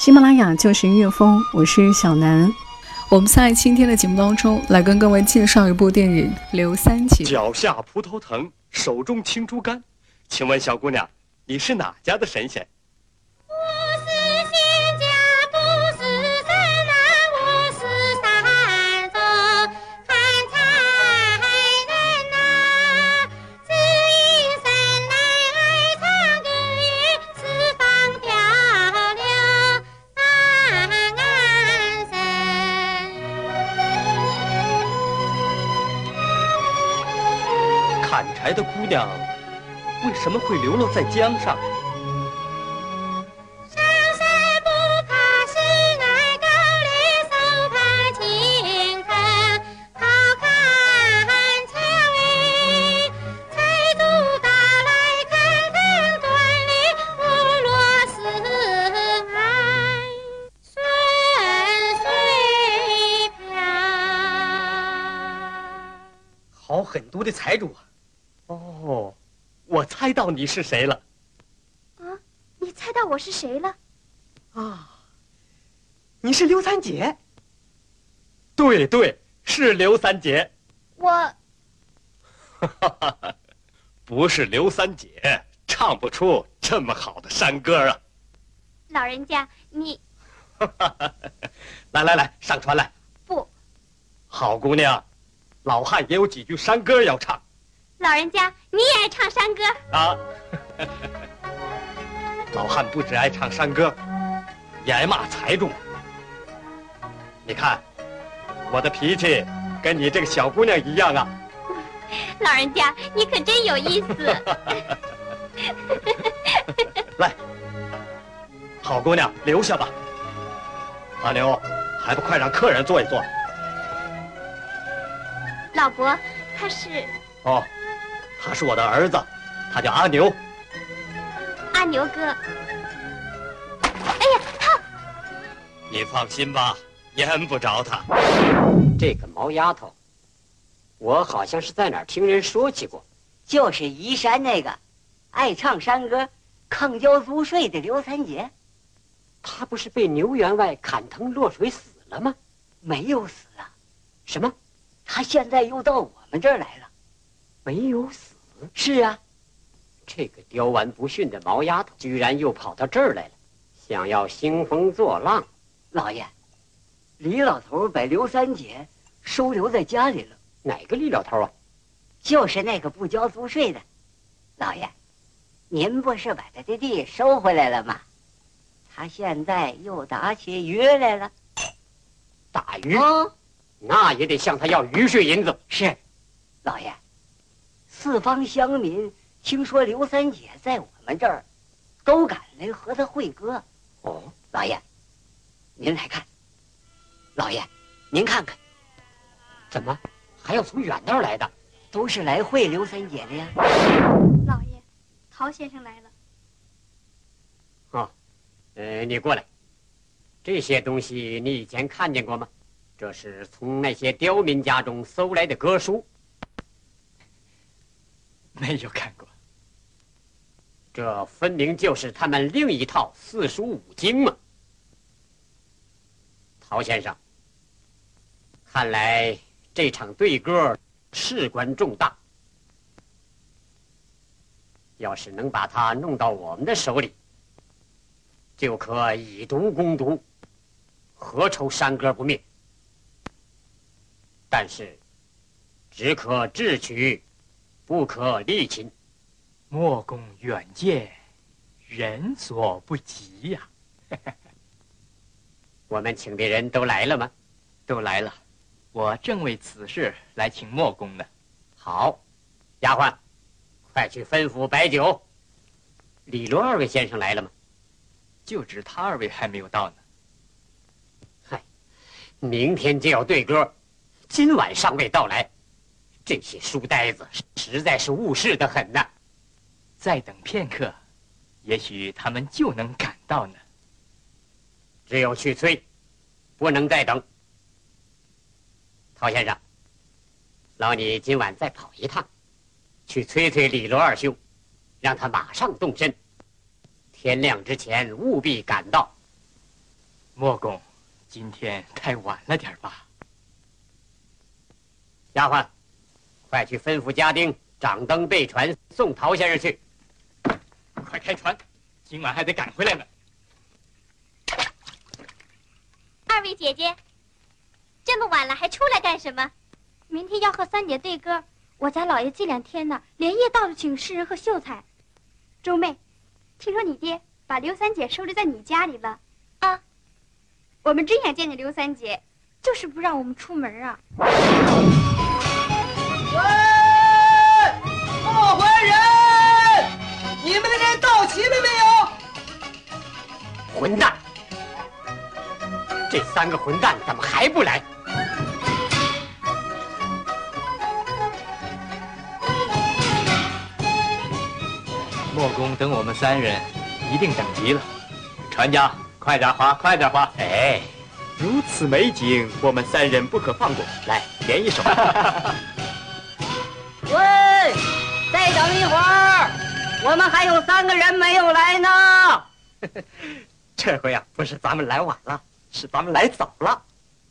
[0.00, 2.50] 喜马拉雅就是音乐风，我是小南。
[3.10, 7.22] 我们在今天的节目当中来跟各位介绍一部电影《刘三姐》。
[7.30, 9.84] 脚下葡萄藤，手中青竹竿。
[10.26, 11.06] 请问小姑娘，
[11.44, 12.66] 你是哪家的神仙？
[40.50, 41.56] 会流落在江上？
[66.52, 67.78] 好狠毒的财主啊！
[68.46, 69.14] 哦，
[69.70, 71.00] 我猜到你是谁了。
[72.00, 72.02] 啊，
[72.58, 73.76] 你猜到我是谁了？
[74.54, 74.90] 啊，
[76.20, 77.16] 你是刘三姐。
[78.56, 80.50] 对对，是刘三姐。
[80.96, 81.08] 我，
[82.58, 82.66] 哈
[83.00, 83.34] 哈，
[84.04, 87.96] 不是刘三姐，唱不出这么好的山歌啊。
[88.88, 90.00] 老人家，你，
[91.92, 92.92] 来来来，上船来。
[93.24, 93.48] 不，
[94.26, 95.02] 好姑娘，
[95.62, 97.40] 老汉也有几句山歌要唱。
[98.00, 99.62] 老人家，你也爱唱山歌
[99.92, 100.16] 啊？
[102.54, 103.94] 老汉不止爱唱山歌，
[104.86, 105.70] 也爱骂财主。
[107.44, 107.78] 你看，
[108.72, 109.44] 我的脾气
[109.82, 111.28] 跟你这个小姑娘一样啊。
[112.40, 114.06] 老人家，你可真有意思。
[117.18, 117.34] 来，
[118.82, 119.86] 好姑娘，留下吧。
[121.22, 121.60] 阿牛，
[122.02, 123.22] 还不快让客人坐一坐？
[125.74, 126.18] 老伯，
[126.58, 127.04] 他是。
[127.42, 127.62] 哦。
[128.42, 129.22] 他是我的儿子，
[129.72, 130.32] 他叫阿牛。
[131.74, 132.22] 阿牛哥，
[133.82, 134.80] 哎呀，他！
[135.90, 136.76] 你放心吧，
[137.16, 138.02] 淹不着他。
[138.98, 139.94] 这个毛丫头，
[140.98, 143.04] 我好像是在哪儿听人说起过，
[143.44, 144.78] 就是宜山那个
[145.30, 146.28] 爱唱山歌、
[146.68, 148.50] 抗交租税的刘三姐。
[149.42, 152.34] 他不是被牛员外砍藤落水死了吗？
[152.80, 153.68] 没有死啊！
[154.24, 154.52] 什么？
[155.04, 156.86] 他现在又到我们这儿来了？
[157.64, 158.29] 没有死。
[158.74, 159.18] 是啊，
[160.06, 163.32] 这个刁顽不驯的毛丫头居然又跑到这儿来了，
[163.74, 165.44] 想要兴风作浪。
[165.90, 166.26] 老爷，
[167.18, 168.86] 李老头把刘三姐
[169.22, 170.36] 收留在家里了。
[170.62, 171.50] 哪个李老头啊？
[172.22, 173.80] 就是那个不交租税的。
[174.56, 174.88] 老爷，
[175.68, 178.00] 您不是把他的地收回来了吗？
[178.94, 181.32] 他现在又打起鱼来了。
[182.52, 182.98] 打鱼？
[183.78, 185.58] 那也得向他要鱼税银子。
[185.68, 185.96] 是，
[186.62, 186.92] 老爷。
[188.00, 189.12] 四方乡民
[189.42, 191.44] 听说刘三姐在我们这儿，
[192.02, 193.62] 都赶来和她会歌。
[194.00, 194.22] 哦，
[194.52, 194.80] 老爷，
[195.74, 196.24] 您来看。
[197.34, 197.62] 老爷，
[198.10, 198.56] 您看看，
[199.68, 199.98] 怎么
[200.42, 201.46] 还要从远道来的？
[201.90, 203.46] 都是来会刘三姐的呀。
[204.46, 204.82] 老爷，
[205.30, 206.10] 陶先生来了。
[207.90, 208.10] 哦，
[208.76, 209.44] 呃，你过来。
[210.42, 212.48] 这些东西你以前看见过吗？
[212.96, 216.02] 这是从那些刁民家中搜来的歌书。
[218.68, 219.26] 没有看过，
[220.92, 224.36] 这分明就是他们另一套四书五经嘛。
[226.60, 227.16] 陶先生，
[228.66, 229.36] 看来
[229.72, 230.76] 这场对歌
[231.14, 232.14] 事关重大，
[234.98, 237.14] 要是能把它弄到我们的手里，
[238.58, 240.22] 就可以毒攻毒，
[241.14, 242.38] 何愁山歌不灭？
[244.50, 244.98] 但是，
[245.90, 247.22] 只可智取。
[247.90, 248.88] 不可力擒，
[249.68, 251.10] 莫公远见，
[251.88, 253.68] 人所不及呀！
[255.88, 257.28] 我们请的人都来了吗？
[257.84, 258.32] 都来了，
[258.92, 261.24] 我正为此事来请莫公呢。
[261.76, 262.16] 好，
[262.78, 263.12] 丫鬟，
[263.92, 265.20] 快去吩咐摆酒。
[266.26, 267.50] 李罗二位先生来了吗？
[268.44, 269.96] 就只他二位还没有到呢。
[271.42, 271.60] 嗨，
[272.38, 273.74] 明天就要对歌，
[274.28, 275.50] 今晚尚未到来，
[276.30, 279.04] 这些书呆子实在是误事的很呐。
[279.96, 280.94] 再等片刻，
[281.62, 283.54] 也许他们就能赶到呢。
[285.04, 285.84] 只有去催，
[286.56, 287.20] 不能再等。
[289.12, 289.58] 陶先生，
[290.76, 292.24] 劳你今晚再跑一趟，
[293.08, 294.32] 去催催李罗二兄，
[295.00, 296.14] 让他马上动身，
[297.10, 299.12] 天亮之前务必赶到。
[300.34, 300.80] 莫公，
[301.26, 303.04] 今天太晚了点吧？
[305.32, 305.66] 丫鬟，
[306.50, 309.80] 快去吩咐家丁掌灯备船，送陶先生去。
[311.08, 311.56] 快开船，
[312.02, 313.04] 今晚还得赶回来呢。
[316.26, 316.94] 二位姐姐，
[318.04, 319.50] 这么晚了还出来干什么？
[320.08, 321.44] 明天要和三姐对歌，
[321.78, 324.82] 我家老爷这两天呢，连夜到处请诗人和秀才。
[325.62, 325.96] 周妹，
[326.58, 329.20] 听说你爹把刘三姐收留在你家里了？
[329.60, 329.80] 啊，
[330.82, 332.20] 我们真想见见刘三姐，
[332.60, 334.00] 就是不让我们出门啊。
[343.90, 344.12] 混蛋！
[346.12, 347.82] 这三个混蛋怎么还不来？
[355.34, 356.60] 莫公等我们三人，
[357.12, 357.82] 一定等急了。
[358.48, 360.30] 船家，快点划，快点划！
[360.38, 360.80] 哎，
[361.36, 363.84] 如此美景，我们三人不可放过。
[364.06, 364.84] 来，点一首。
[367.06, 367.74] 喂，
[368.32, 369.50] 再等一会儿，
[370.04, 371.88] 我们还有三个人没有来呢。
[373.82, 375.40] 这回啊，不是咱们来晚了，
[375.70, 376.82] 是咱们来早了。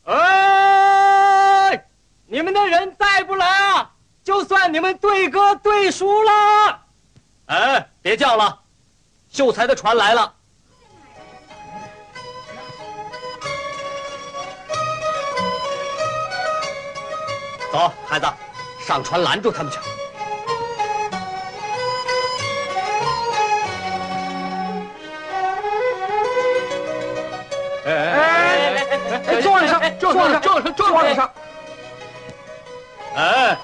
[0.06, 1.86] 哎，
[2.26, 3.88] 你们的人再不来啊，
[4.24, 6.80] 就算你们对歌对输了。
[7.46, 8.58] 哎，别叫了，
[9.30, 10.34] 秀才的船来了。
[17.70, 18.26] 走，孩子，
[18.84, 19.78] 上船拦住他们去。
[29.80, 29.90] 哎！
[29.98, 31.30] 撞上，撞上，撞上！
[33.16, 33.56] 哎，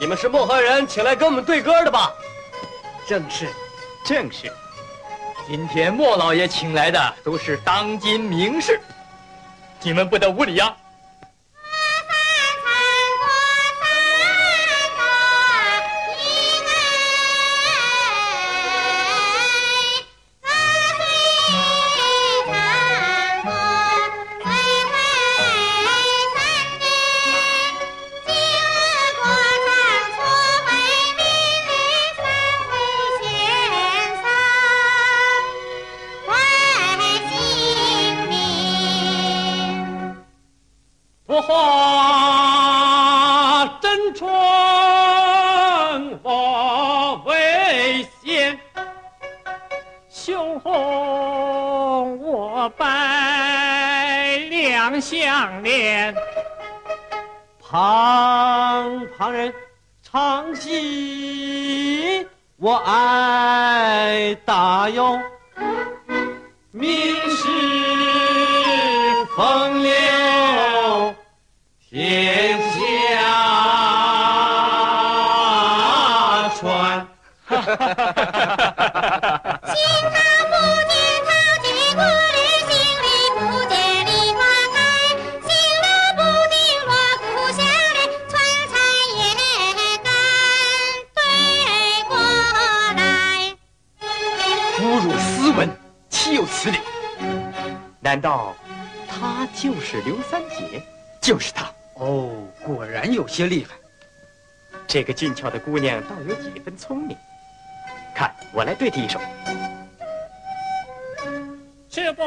[0.00, 2.12] 你们是漠河人，请来跟我们对歌的吧？
[3.06, 3.48] 正是，
[4.04, 4.52] 正是。
[5.46, 8.80] 今天莫老爷请来的都是当今名士，
[9.80, 10.74] 你们不得无礼呀！
[10.74, 10.83] 不
[41.36, 41.63] Oh.
[98.00, 98.54] 难道
[99.08, 100.80] 他就是刘三姐？
[101.20, 101.64] 就是他。
[101.94, 102.30] 哦，
[102.62, 103.74] 果然有些厉害。
[104.86, 107.16] 这个俊俏的姑娘倒有几分聪明。
[108.14, 109.20] 看，我来对题一首。
[111.88, 112.22] 是不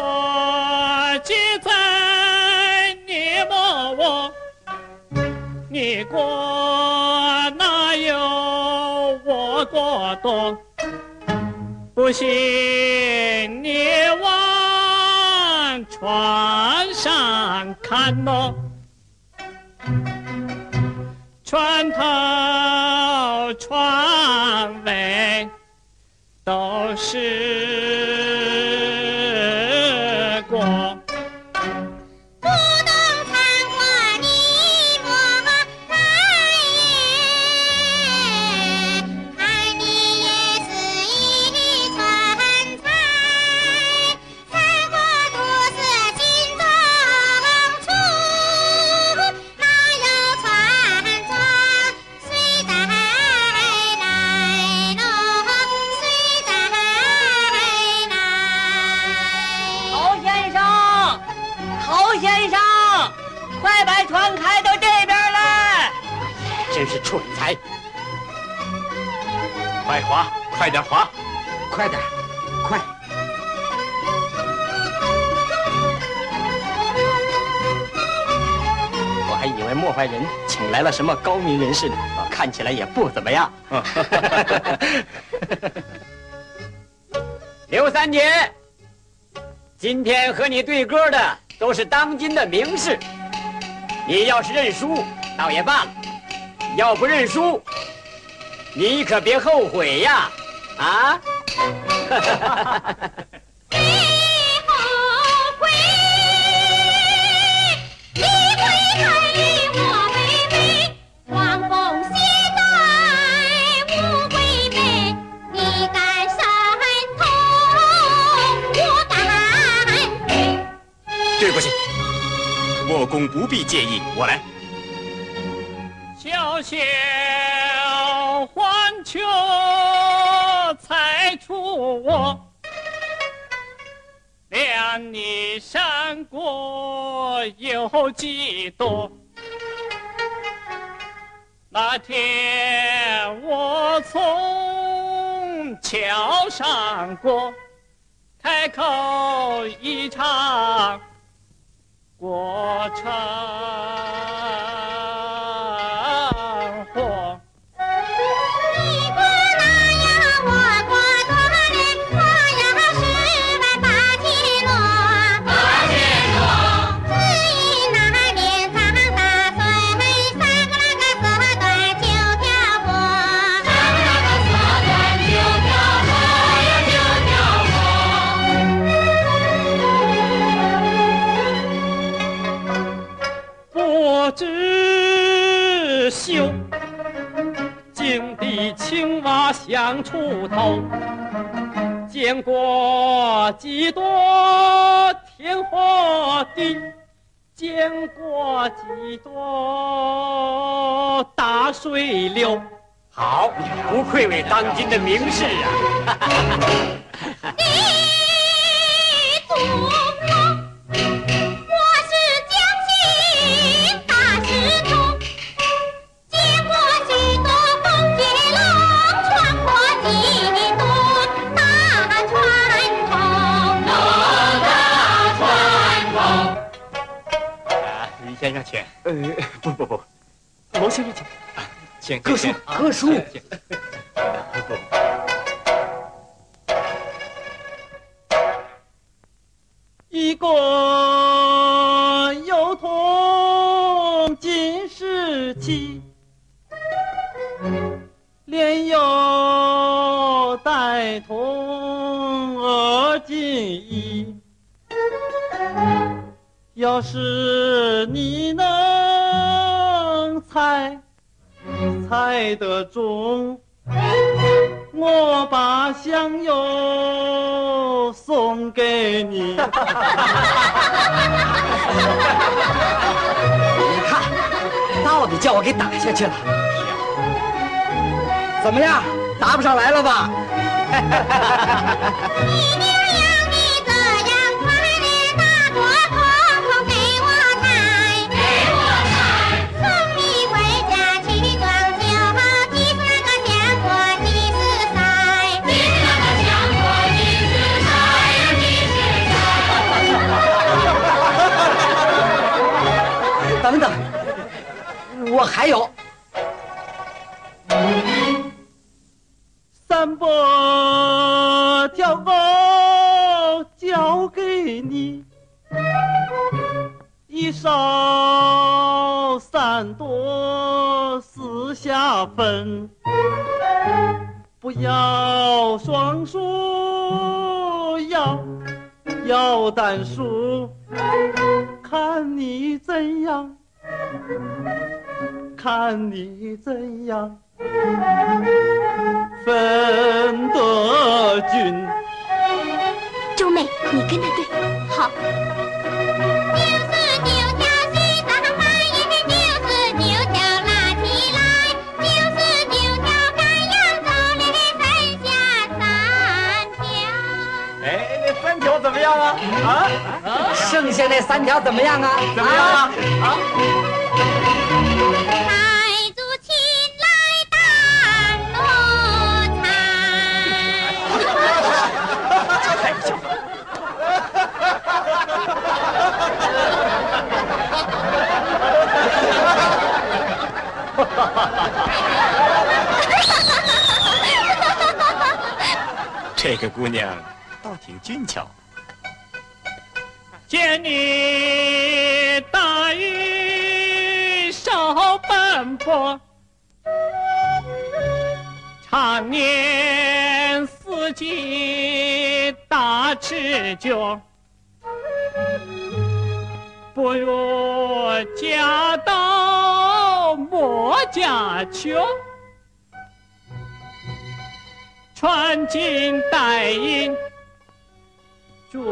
[1.24, 4.32] 记在你莫我，
[5.70, 8.18] 你过哪有
[9.26, 10.58] 我过多？
[11.94, 12.28] 不信
[13.64, 13.88] 你
[14.22, 18.54] 往船上看么？
[21.44, 25.50] 船头船尾
[26.48, 27.97] 都是
[70.08, 71.10] 划，快点划，
[71.70, 72.02] 快点，
[72.66, 72.80] 快！
[79.30, 81.96] 我还以为莫怀仁请来了什么高明人士呢，
[82.32, 83.52] 看起来也不怎么样。
[87.68, 88.50] 刘三姐，
[89.78, 92.98] 今天和你对歌的都是当今的名士，
[94.08, 95.04] 你要是认输，
[95.38, 95.90] 倒也罢了；
[96.78, 97.62] 要不认输，
[98.80, 100.30] 你可别后悔呀！
[100.78, 101.20] 啊！
[103.68, 103.80] 别
[104.68, 104.76] 后
[105.58, 105.68] 悔，
[108.14, 108.62] 一回
[109.00, 109.02] 开
[109.74, 109.80] 我
[110.14, 110.16] 妹
[110.52, 110.56] 妹，
[111.28, 112.14] 黄蜂现
[112.56, 112.60] 在
[113.98, 113.98] 无
[114.30, 114.38] 归
[114.70, 114.78] 妹，
[115.52, 115.58] 你
[115.88, 115.98] 敢
[116.30, 116.38] 山
[117.18, 117.26] 头，
[118.76, 119.18] 我敢
[119.88, 120.30] 飞。
[121.40, 121.72] 对不起，
[122.88, 124.40] 莫公不必介意，我来。
[126.16, 126.78] 小小
[128.46, 129.20] 环球
[130.80, 132.40] 猜出我，
[134.50, 139.12] 两你山过有几多？
[141.70, 147.54] 那天我从桥上过，
[148.42, 151.00] 开口一唱
[152.18, 153.06] 过唱
[193.48, 196.78] 过几多天和地，
[197.56, 202.62] 见过几多大水流。
[203.10, 203.50] 好，
[203.90, 205.46] 不愧为当今的名士
[206.06, 206.20] 啊！
[232.08, 232.48] 请各叔
[232.78, 233.12] 各书
[264.94, 269.42] 我把香油送给你。
[269.42, 269.56] 你
[274.08, 274.22] 看，
[275.06, 276.32] 到底叫我给打下去了。
[278.64, 279.04] 怎么样，
[279.40, 280.30] 答不上来了吧？
[305.48, 305.90] 还有。
[309.72, 310.28] 三百
[311.96, 312.32] 条狗
[313.78, 315.24] 交给你，
[317.28, 322.90] 一勺三多四下分，
[324.60, 328.40] 不要双数，要
[329.26, 330.70] 要单数，
[331.82, 333.56] 看你怎样，
[335.68, 337.38] 看你怎样。
[339.44, 341.86] 分得均。
[343.36, 344.40] 周妹，你跟他对，
[344.96, 345.12] 好。
[346.56, 347.28] 九十九
[347.60, 348.00] 条九
[349.68, 350.72] 十九条拉
[351.04, 351.04] 起
[351.36, 351.38] 来，
[352.00, 352.40] 九十
[352.72, 353.06] 九条
[353.36, 354.10] 赶羊走
[354.40, 354.42] 嘞，
[354.80, 354.82] 剩
[355.20, 355.28] 下
[355.78, 355.82] 三
[356.80, 356.80] 条。
[357.84, 357.86] 哎，
[358.26, 359.06] 那三条怎么样？
[359.18, 359.70] 样啊？
[360.24, 360.28] 啊？
[360.56, 362.10] 剩下那三条怎么样啊？
[362.34, 362.90] 怎么样啊？
[363.22, 363.26] 啊？
[386.36, 387.16] 这个姑娘
[387.62, 388.50] 倒挺俊俏。
[390.48, 396.20] 见你大衣少奔波，
[398.90, 404.18] 常年四季大吃酒，
[406.94, 409.67] 不如嫁到
[410.88, 412.02] 我家穷。
[415.14, 417.14] 穿金戴银，
[418.72, 418.86] 祝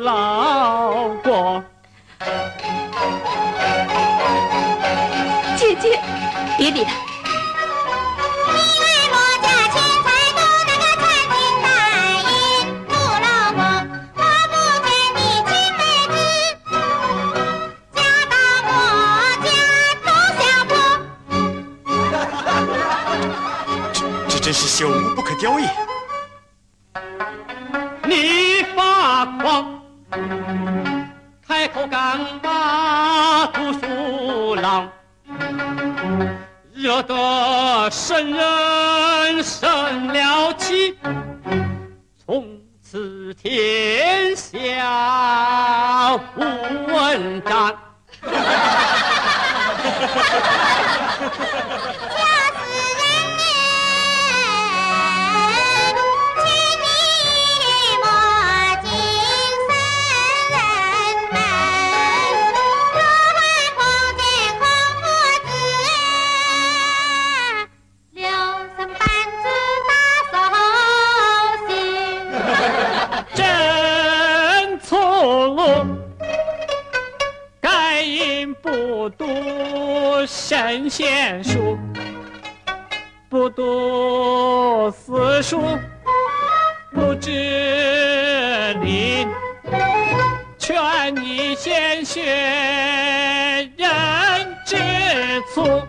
[0.00, 1.62] 老国。
[5.56, 6.00] 姐姐，
[6.56, 7.07] 别理他。
[24.48, 25.70] 真是朽木不可雕也。
[28.04, 29.82] 你发狂，
[31.46, 34.90] 开口干骂读书郎，
[36.72, 40.96] 惹得圣人生了气，
[42.24, 46.40] 从此天下无
[46.86, 47.78] 文章。
[80.48, 81.78] 神仙书，
[83.28, 85.60] 不读死书，
[86.90, 89.26] 不知理，
[90.56, 92.24] 劝你先学
[93.76, 94.78] 人之
[95.52, 95.86] 初。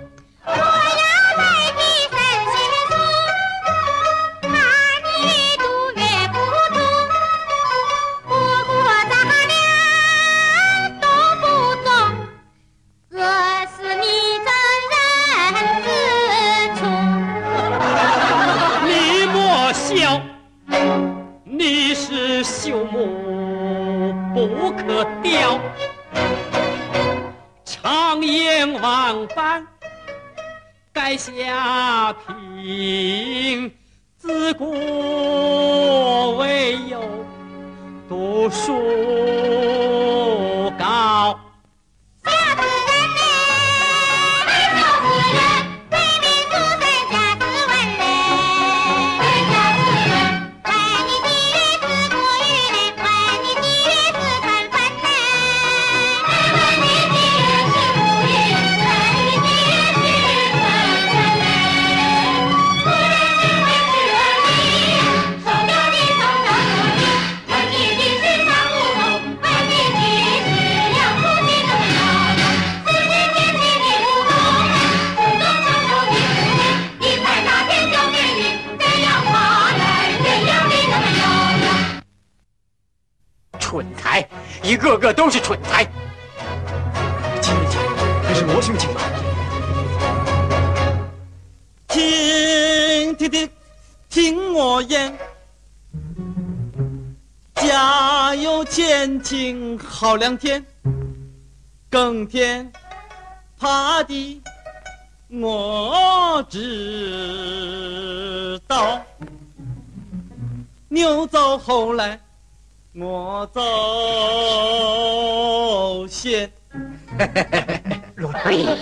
[31.20, 33.70] 下平。
[34.18, 34.72] 自古
[36.38, 37.02] 唯有
[38.08, 38.74] 读书
[83.80, 84.28] 蠢材，
[84.62, 85.86] 一个个都是蠢材。
[87.42, 87.78] 姐姐，
[88.28, 89.00] 这是罗兄请吧？
[91.88, 93.50] 听听听，
[94.10, 95.18] 听我言。
[97.56, 100.62] 家有千顷好良田，
[101.90, 102.70] 耕田
[103.62, 104.42] 耙地
[105.30, 109.02] 我知道。
[110.90, 112.20] 牛走后来，
[113.00, 113.62] 我走
[116.08, 116.52] 先。
[118.16, 118.76] 罗对，混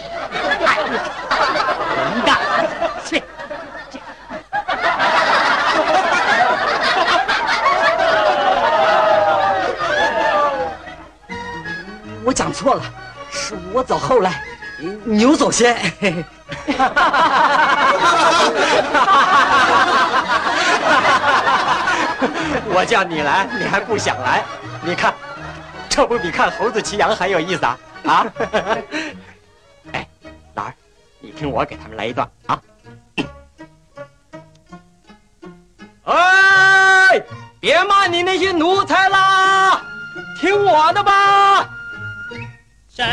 [2.25, 2.38] 蛋，
[3.06, 3.21] 去！
[12.25, 12.82] 我讲错了，
[13.30, 14.41] 是我走后来，
[15.06, 15.75] 牛走先。
[16.75, 16.91] 哈
[22.73, 24.43] 我叫你来，你还不想来？
[24.82, 25.13] 你看，
[25.89, 27.77] 这不比看猴子骑羊还有意思啊？
[28.06, 28.25] 啊！
[29.91, 30.08] 哎，
[30.56, 30.73] 老儿，
[31.19, 32.62] 你听我给他们来一段啊！
[36.06, 37.21] 哎，
[37.60, 39.82] 别骂你那些奴才啦，
[40.39, 41.67] 听我的吧。
[42.89, 43.03] 什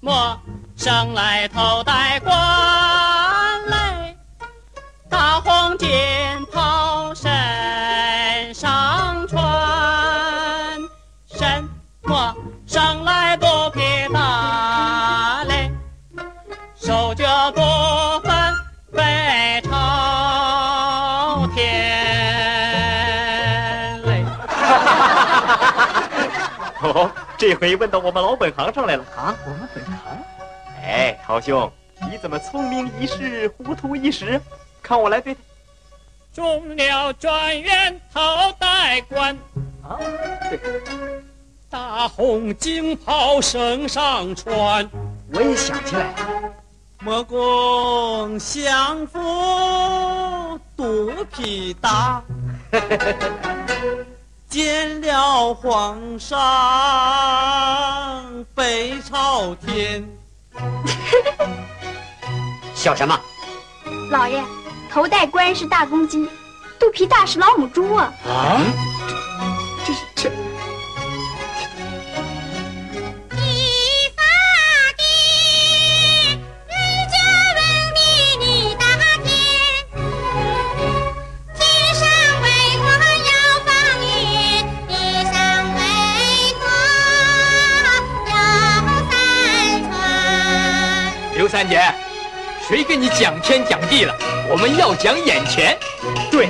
[0.00, 0.40] 么
[0.76, 2.32] 生来头戴冠
[3.66, 4.16] 嘞？
[5.08, 6.44] 大黄剑
[17.50, 18.32] 多分
[18.92, 21.62] 飞朝天
[24.02, 24.24] 嘞。
[26.82, 29.34] 哦，这回问到我们老本行上来了啊！
[29.44, 29.96] 我们本行？
[30.82, 31.72] 哎，陶兄，
[32.10, 34.40] 你怎么聪明一世，糊涂一时？
[34.82, 35.36] 看我来对。
[36.32, 38.20] 中了状元头
[38.58, 39.36] 戴冠，
[39.82, 39.96] 啊，
[40.50, 40.60] 对，
[41.70, 44.88] 大红金袍身上穿。
[45.32, 46.14] 我也想起来了，
[47.00, 49.18] 莫公相府
[50.76, 52.20] 肚皮大，
[54.48, 56.36] 见了皇上
[58.54, 60.08] 背朝天。
[62.74, 63.18] 笑什么？
[64.10, 64.42] 老爷，
[64.90, 66.28] 头戴冠是大公鸡，
[66.78, 68.12] 肚皮大是老母猪啊。
[68.26, 68.58] 啊？
[91.66, 91.82] 姐，
[92.68, 94.14] 谁跟你讲天讲地了？
[94.48, 95.76] 我们要讲眼前。
[96.30, 96.48] 对，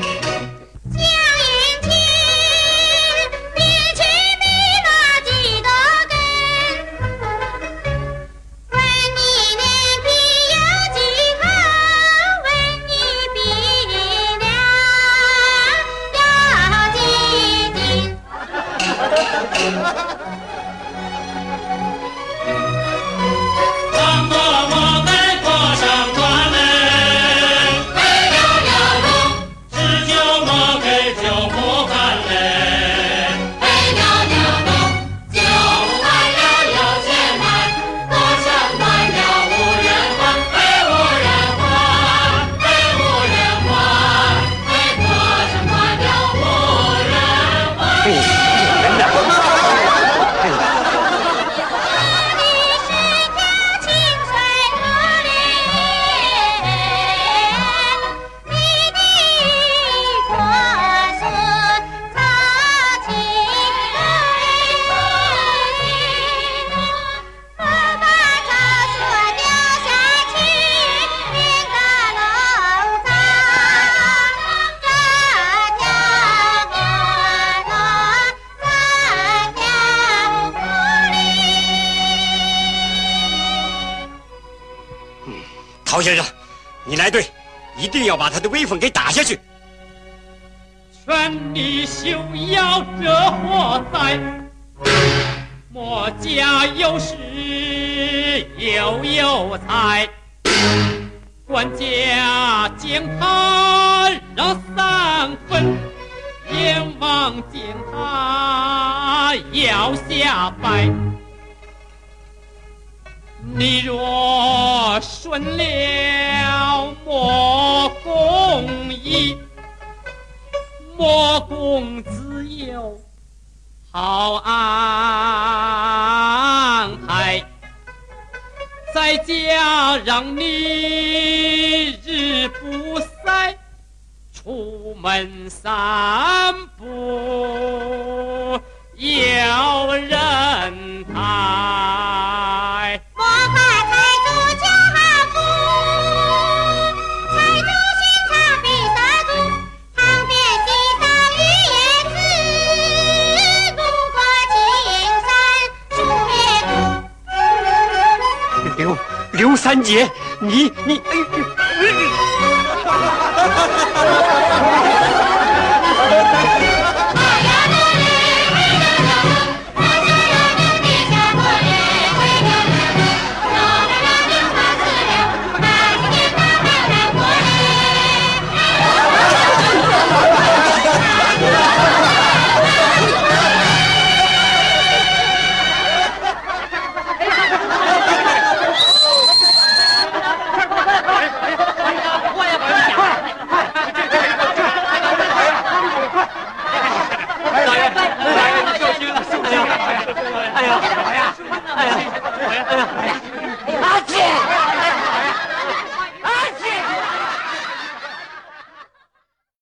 [85.96, 86.22] 高先生，
[86.84, 87.24] 你来对，
[87.78, 89.40] 一定要把他的威风给打下去。
[91.06, 92.10] 劝你休
[92.50, 94.20] 要惹祸灾，
[95.70, 97.16] 莫家有势
[98.58, 100.06] 又有才，
[101.46, 105.78] 官家敬他让三分，
[106.52, 110.90] 阎王将他要下拜。
[113.58, 113.96] 你若
[115.00, 119.38] 顺了莫公意。
[120.98, 122.98] 莫公自有
[123.92, 124.56] 好安
[127.06, 127.44] 排，
[128.94, 133.58] 在家让你日不塞，
[134.32, 138.58] 出门散步
[138.96, 140.75] 要人
[159.56, 161.00] 三姐，你你
[163.94, 164.25] 哎